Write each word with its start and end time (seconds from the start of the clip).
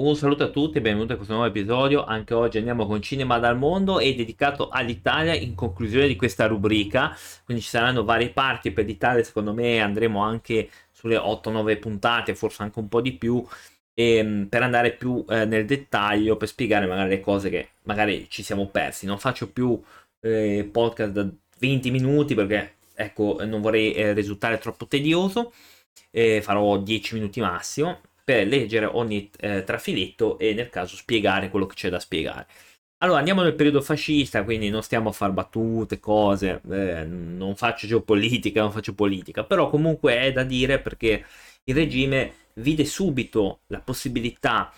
Un 0.00 0.14
saluto 0.14 0.44
a 0.44 0.48
tutti 0.50 0.78
e 0.78 0.80
benvenuti 0.80 1.10
a 1.10 1.16
questo 1.16 1.34
nuovo 1.34 1.48
episodio. 1.48 2.04
Anche 2.04 2.32
oggi 2.32 2.58
andiamo 2.58 2.86
con 2.86 3.02
Cinema 3.02 3.40
dal 3.40 3.58
mondo 3.58 3.98
e 3.98 4.14
dedicato 4.14 4.68
all'Italia 4.68 5.34
in 5.34 5.56
conclusione 5.56 6.06
di 6.06 6.14
questa 6.14 6.46
rubrica. 6.46 7.16
Quindi 7.44 7.64
ci 7.64 7.68
saranno 7.68 8.04
varie 8.04 8.30
parti 8.30 8.70
per 8.70 8.84
l'Italia, 8.84 9.24
secondo 9.24 9.52
me 9.52 9.80
andremo 9.80 10.22
anche 10.22 10.70
sulle 10.92 11.16
8-9 11.16 11.80
puntate, 11.80 12.36
forse 12.36 12.62
anche 12.62 12.78
un 12.78 12.86
po' 12.86 13.00
di 13.00 13.12
più, 13.14 13.44
ehm, 13.94 14.46
per 14.48 14.62
andare 14.62 14.92
più 14.92 15.24
eh, 15.28 15.44
nel 15.46 15.66
dettaglio, 15.66 16.36
per 16.36 16.46
spiegare 16.46 16.86
magari 16.86 17.08
le 17.08 17.20
cose 17.20 17.50
che 17.50 17.70
magari 17.82 18.26
ci 18.30 18.44
siamo 18.44 18.68
persi. 18.68 19.04
Non 19.04 19.18
faccio 19.18 19.50
più 19.50 19.82
eh, 20.20 20.68
podcast 20.70 21.10
da 21.10 21.28
20 21.58 21.90
minuti 21.90 22.36
perché 22.36 22.74
ecco 22.94 23.38
non 23.44 23.60
vorrei 23.60 23.94
eh, 23.94 24.12
risultare 24.12 24.58
troppo 24.58 24.86
tedioso. 24.86 25.52
farò 26.40 26.78
10 26.78 27.14
minuti 27.14 27.40
massimo 27.40 28.00
per 28.28 28.46
leggere 28.46 28.84
ogni 28.84 29.30
eh, 29.40 29.64
trafiletto 29.64 30.38
e 30.38 30.52
nel 30.52 30.68
caso 30.68 30.96
spiegare 30.96 31.48
quello 31.48 31.64
che 31.64 31.74
c'è 31.74 31.88
da 31.88 31.98
spiegare. 31.98 32.46
Allora 32.98 33.20
andiamo 33.20 33.40
nel 33.42 33.54
periodo 33.54 33.80
fascista, 33.80 34.44
quindi 34.44 34.68
non 34.68 34.82
stiamo 34.82 35.08
a 35.08 35.12
fare 35.12 35.32
battute, 35.32 35.98
cose, 35.98 36.60
eh, 36.70 37.06
non 37.06 37.56
faccio 37.56 37.86
geopolitica, 37.86 38.60
non 38.60 38.70
faccio 38.70 38.92
politica, 38.92 39.44
però 39.44 39.70
comunque 39.70 40.18
è 40.18 40.30
da 40.32 40.42
dire 40.42 40.78
perché 40.78 41.24
il 41.64 41.74
regime 41.74 42.34
vide 42.56 42.84
subito 42.84 43.60
la 43.68 43.80
possibilità 43.80 44.70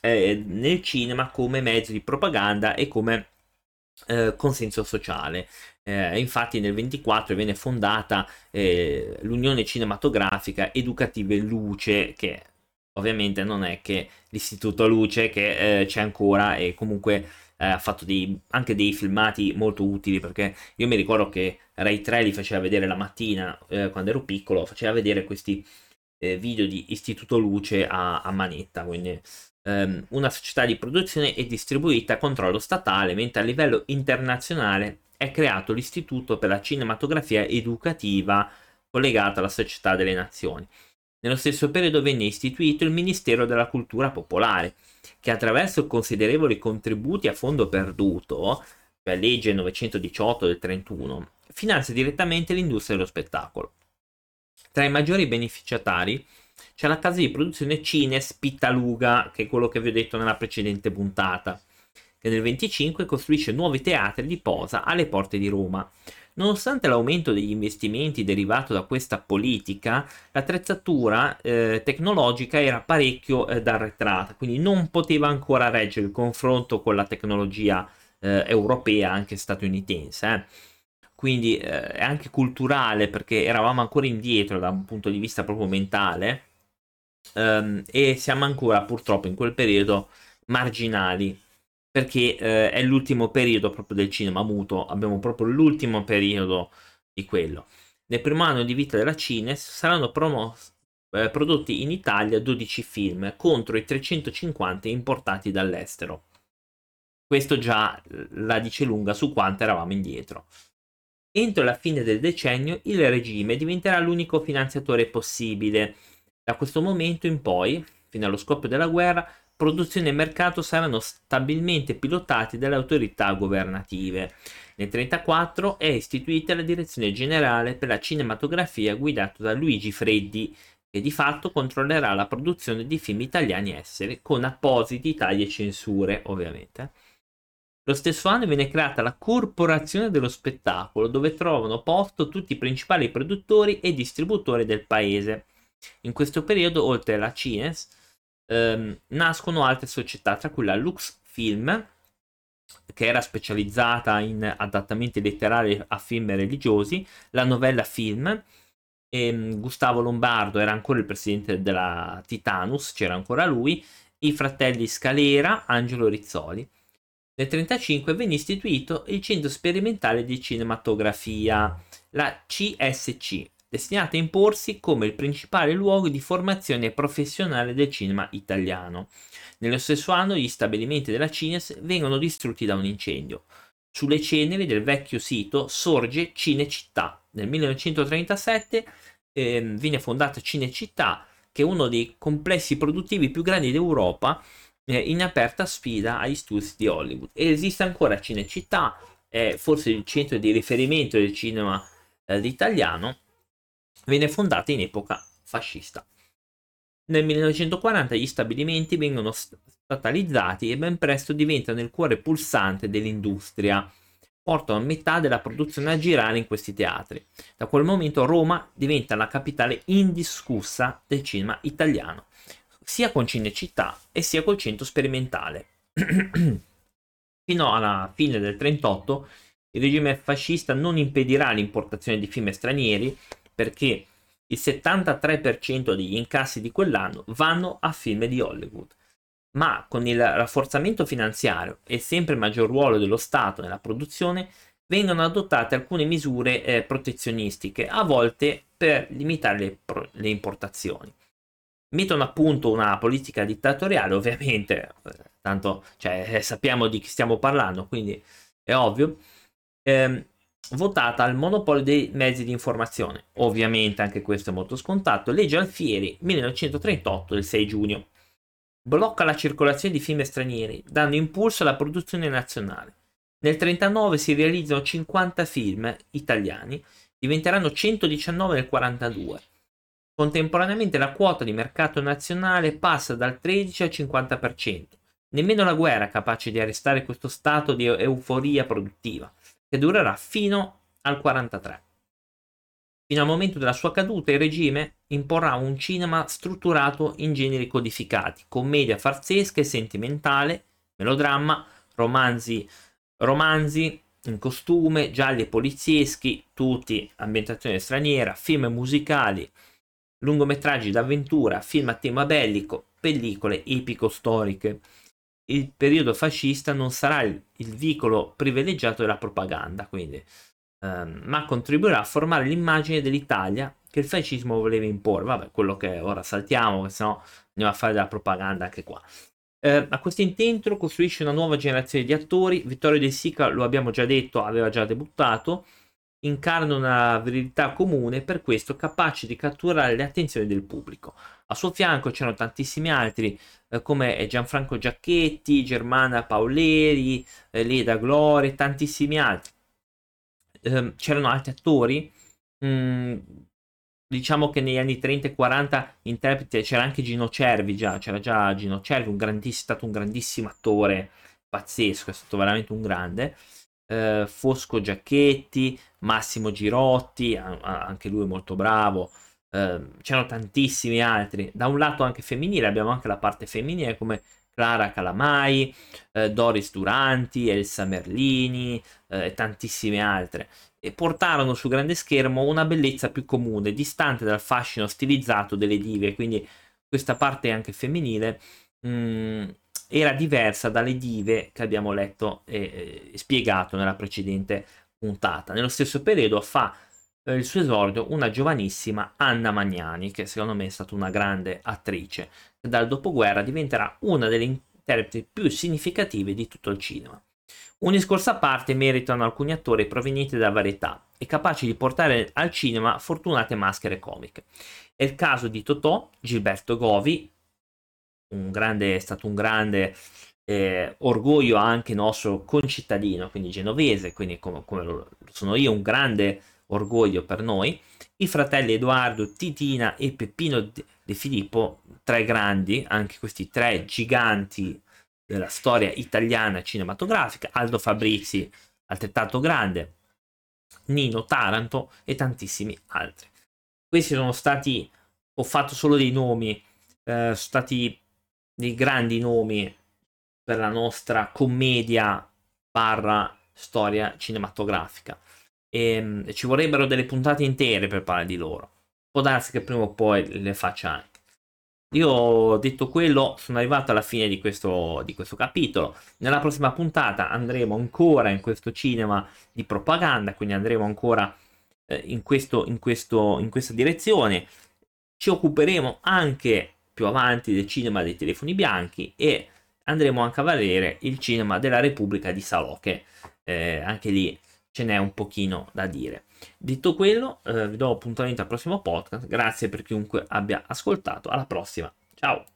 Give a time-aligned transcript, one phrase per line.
[0.00, 3.26] eh, nel cinema come mezzo di propaganda e come
[4.06, 5.46] eh, consenso sociale.
[5.82, 12.42] Eh, infatti nel 24 viene fondata eh, l'Unione Cinematografica Educative Luce, che
[12.94, 17.26] ovviamente non è che l'Istituto Luce che eh, c'è ancora e comunque
[17.56, 22.00] eh, ha fatto dei, anche dei filmati molto utili perché io mi ricordo che Rai
[22.00, 25.64] 3 li faceva vedere la mattina eh, quando ero piccolo, faceva vedere questi
[26.18, 29.20] eh, video di Istituto Luce a, a manetta, quindi
[29.62, 35.30] ehm, una società di produzione è distribuita a controllo statale, mentre a livello internazionale è
[35.30, 38.50] creato l'Istituto per la cinematografia educativa
[38.90, 40.66] collegato alla Società delle Nazioni.
[41.24, 44.74] Nello stesso periodo venne istituito il Ministero della Cultura Popolare,
[45.20, 48.62] che attraverso considerevoli contributi a fondo perduto,
[49.02, 53.72] cioè legge 918 del 31, finanzia direttamente l'industria dello spettacolo.
[54.70, 56.26] Tra i maggiori beneficiatari
[56.74, 60.36] c'è la casa di produzione Cines Pittaluga, che è quello che vi ho detto nella
[60.36, 61.58] precedente puntata,
[62.24, 65.86] che nel 25 costruisce nuovi teatri di posa alle porte di Roma,
[66.36, 74.34] Nonostante l'aumento degli investimenti derivato da questa politica, l'attrezzatura eh, tecnologica era parecchio eh, arretrata,
[74.34, 80.26] quindi non poteva ancora reggere il confronto con la tecnologia eh, europea, anche statunitense.
[80.34, 80.44] Eh.
[81.14, 85.68] Quindi eh, è anche culturale perché eravamo ancora indietro da un punto di vista proprio
[85.68, 86.42] mentale
[87.34, 90.08] ehm, e siamo ancora purtroppo in quel periodo
[90.46, 91.43] marginali
[91.94, 96.72] perché eh, è l'ultimo periodo proprio del cinema muto, abbiamo proprio l'ultimo periodo
[97.12, 97.68] di quello.
[98.06, 100.72] Nel primo anno di vita della Cines saranno promossi
[101.12, 106.24] eh, prodotti in Italia 12 film contro i 350 importati dall'estero.
[107.28, 110.46] Questo già la dice lunga su quanto eravamo indietro.
[111.30, 115.94] Entro la fine del decennio il regime diventerà l'unico finanziatore possibile.
[116.42, 119.24] Da questo momento in poi, fino allo scoppio della guerra,
[119.56, 124.34] produzione e mercato saranno stabilmente pilotati dalle autorità governative.
[124.76, 130.54] Nel 1934 è istituita la Direzione Generale per la Cinematografia guidata da Luigi Freddi,
[130.90, 136.22] che di fatto controllerà la produzione di film italiani esteri, con appositi tagli e censure,
[136.26, 136.90] ovviamente.
[137.86, 143.10] Lo stesso anno viene creata la Corporazione dello Spettacolo, dove trovano posto tutti i principali
[143.10, 145.46] produttori e distributori del paese.
[146.02, 147.88] In questo periodo, oltre alla Cines,
[148.46, 151.86] ehm, nascono altre società, tra cui la Lux Film,
[152.92, 158.42] che era specializzata in adattamenti letterari a film religiosi, la Novella Film,
[159.08, 163.84] ehm, Gustavo Lombardo era ancora il presidente della Titanus, c'era ancora lui,
[164.20, 166.66] i fratelli Scalera, Angelo Rizzoli.
[167.36, 171.76] Nel 1935 venne istituito il Centro Sperimentale di Cinematografia,
[172.10, 179.08] la CSC, destinata a imporsi come il principale luogo di formazione professionale del cinema italiano.
[179.58, 183.44] Nello stesso anno gli stabilimenti della Cines vengono distrutti da un incendio.
[183.90, 187.20] Sulle ceneri del vecchio sito sorge Cinecittà.
[187.32, 188.84] Nel 1937
[189.32, 194.40] eh, viene fondata Cinecittà, che è uno dei complessi produttivi più grandi d'Europa,
[194.84, 197.30] eh, in aperta sfida agli studi di Hollywood.
[197.32, 198.96] E esiste ancora Cinecittà,
[199.28, 201.84] è forse il centro di riferimento del cinema
[202.24, 203.18] eh, italiano,
[204.06, 206.06] venne fondata in epoca fascista.
[207.06, 213.90] Nel 1940 gli stabilimenti vengono statalizzati e ben presto diventano il cuore pulsante dell'industria.
[214.42, 217.24] Portano metà della produzione a girare in questi teatri.
[217.56, 222.26] Da quel momento Roma diventa la capitale indiscussa del cinema italiano,
[222.82, 225.66] sia con Cinecittà e sia col centro sperimentale.
[227.44, 229.28] Fino alla fine del 1938
[229.72, 233.16] il regime fascista non impedirà l'importazione di film stranieri
[233.54, 234.06] perché
[234.46, 238.94] il 73% degli incassi di quell'anno vanno a film di Hollywood.
[239.56, 244.50] Ma con il rafforzamento finanziario e sempre maggior ruolo dello Stato nella produzione,
[244.86, 251.12] vengono adottate alcune misure eh, protezionistiche, a volte per limitare le, pro- le importazioni.
[251.94, 254.94] mettono a punto una politica dittatoriale, ovviamente,
[255.40, 258.22] tanto cioè, eh, sappiamo di chi stiamo parlando, quindi
[258.62, 259.18] è ovvio,
[259.82, 260.24] ehm,
[260.70, 263.26] votata al monopolio dei mezzi di informazione.
[263.34, 265.30] Ovviamente anche questo è molto scontato.
[265.30, 268.06] Legge Alfieri, 1938, del 6 giugno.
[268.82, 272.96] Blocca la circolazione di film stranieri, dando impulso alla produzione nazionale.
[273.44, 276.82] Nel 1939 si realizzano 50 film italiani,
[277.18, 279.40] diventeranno 119 nel 1942.
[280.14, 284.86] Contemporaneamente la quota di mercato nazionale passa dal 13 al 50%.
[285.30, 289.32] Nemmeno la guerra è capace di arrestare questo stato di euforia produttiva
[289.68, 291.82] che durerà fino al 43.
[293.06, 298.44] Fino al momento della sua caduta il regime imporrà un cinema strutturato in generi codificati,
[298.48, 300.64] commedia farsesca e sentimentale,
[300.96, 301.66] melodramma,
[301.96, 302.66] romanzi,
[303.18, 309.50] romanzi in costume, gialli e polizieschi, tutti ambientazione straniera, film musicali,
[310.20, 314.80] lungometraggi d'avventura, film a tema bellico, pellicole epico-storiche
[315.46, 320.22] il periodo fascista non sarà il, il vicolo privilegiato della propaganda, quindi,
[320.80, 325.24] ehm, ma contribuirà a formare l'immagine dell'Italia che il fascismo voleva imporre.
[325.24, 329.00] Vabbè, quello che ora saltiamo, se no andiamo a fare della propaganda anche qua.
[329.60, 332.62] Eh, a questo intento costruisce una nuova generazione di attori.
[332.66, 335.64] Vittorio De Sica, lo abbiamo già detto, aveva già debuttato.
[336.24, 341.14] Incarna una verità comune, per questo capace di catturare le attenzioni del pubblico.
[341.46, 348.52] A suo fianco c'erano tantissimi altri eh, come Gianfranco Giacchetti, Germana Pauleri, eh, Leda Gloria,
[348.54, 349.52] tantissimi altri.
[350.62, 352.10] Eh, c'erano altri attori.
[352.64, 353.18] Mm,
[354.06, 358.54] diciamo che negli anni 30 e 40 interpreti c'era anche Gino Cervi già, c'era già
[358.54, 361.10] Gino Cervi, un è stato un grandissimo attore,
[361.48, 363.36] pazzesco, è stato veramente un grande.
[363.86, 369.10] Eh, Fosco Giacchetti, Massimo Girotti, anche lui molto bravo.
[369.50, 371.50] Ehm, c'erano tantissimi altri.
[371.54, 374.22] Da un lato anche femminile, abbiamo anche la parte femminile come
[374.54, 375.74] Clara Calamai,
[376.12, 380.48] eh, Doris Duranti, Elsa Merlini eh, e tantissime altre.
[380.80, 386.14] E portarono sul grande schermo una bellezza più comune, distante dal fascino stilizzato delle dive,
[386.14, 386.46] quindi
[386.88, 388.40] questa parte anche femminile
[388.80, 389.48] mh, mm,
[389.88, 394.64] era diversa dalle dive che abbiamo letto e, e spiegato nella precedente
[394.98, 395.52] puntata.
[395.52, 396.74] Nello stesso periodo fa
[397.24, 401.60] eh, il suo esordio una giovanissima Anna Magnani, che secondo me è stata una grande
[401.62, 402.28] attrice,
[402.60, 407.20] che dal dopoguerra diventerà una delle interpreti più significative di tutto il cinema.
[407.78, 412.50] Un discorso a parte meritano alcuni attori provenienti da varietà e capaci di portare al
[412.50, 414.44] cinema fortunate maschere comiche.
[414.96, 417.30] È il caso di Totò, Gilberto Govi,
[418.34, 419.94] un grande, è stato un grande
[420.44, 427.24] eh, orgoglio anche nostro concittadino, quindi genovese, quindi come, come sono io, un grande orgoglio
[427.24, 427.80] per noi,
[428.16, 434.80] i fratelli Edoardo, Titina e Peppino De Filippo, tre grandi, anche questi tre giganti
[435.26, 438.50] della storia italiana cinematografica, Aldo Fabrizi,
[438.86, 439.94] altrettanto grande,
[440.86, 443.28] Nino Taranto e tantissimi altri.
[443.88, 444.90] Questi sono stati,
[445.34, 446.62] ho fatto solo dei nomi, eh,
[447.04, 447.98] sono stati
[448.54, 449.74] dei grandi nomi
[450.42, 452.26] per la nostra commedia
[452.70, 455.18] barra storia cinematografica.
[455.70, 458.70] Ehm, e, ci vorrebbero delle puntate intere per parlare di loro.
[459.10, 461.20] Può darsi che prima o poi le faccia anche.
[461.94, 465.96] Io detto quello, sono arrivato alla fine di questo, di questo capitolo.
[466.18, 471.34] Nella prossima puntata andremo ancora in questo cinema di propaganda, quindi andremo ancora
[471.86, 474.46] eh, in, questo, in, questo, in questa direzione.
[475.16, 479.48] Ci occuperemo anche più avanti del cinema dei telefoni bianchi e
[479.84, 483.04] andremo anche a vedere il cinema della Repubblica di Salò, che
[483.42, 484.38] eh, anche lì
[484.70, 486.24] ce n'è un pochino da dire.
[486.56, 489.26] Detto quello, eh, vi do appuntamento al prossimo podcast.
[489.26, 491.28] Grazie per chiunque abbia ascoltato.
[491.28, 491.92] Alla prossima.
[492.14, 492.44] Ciao.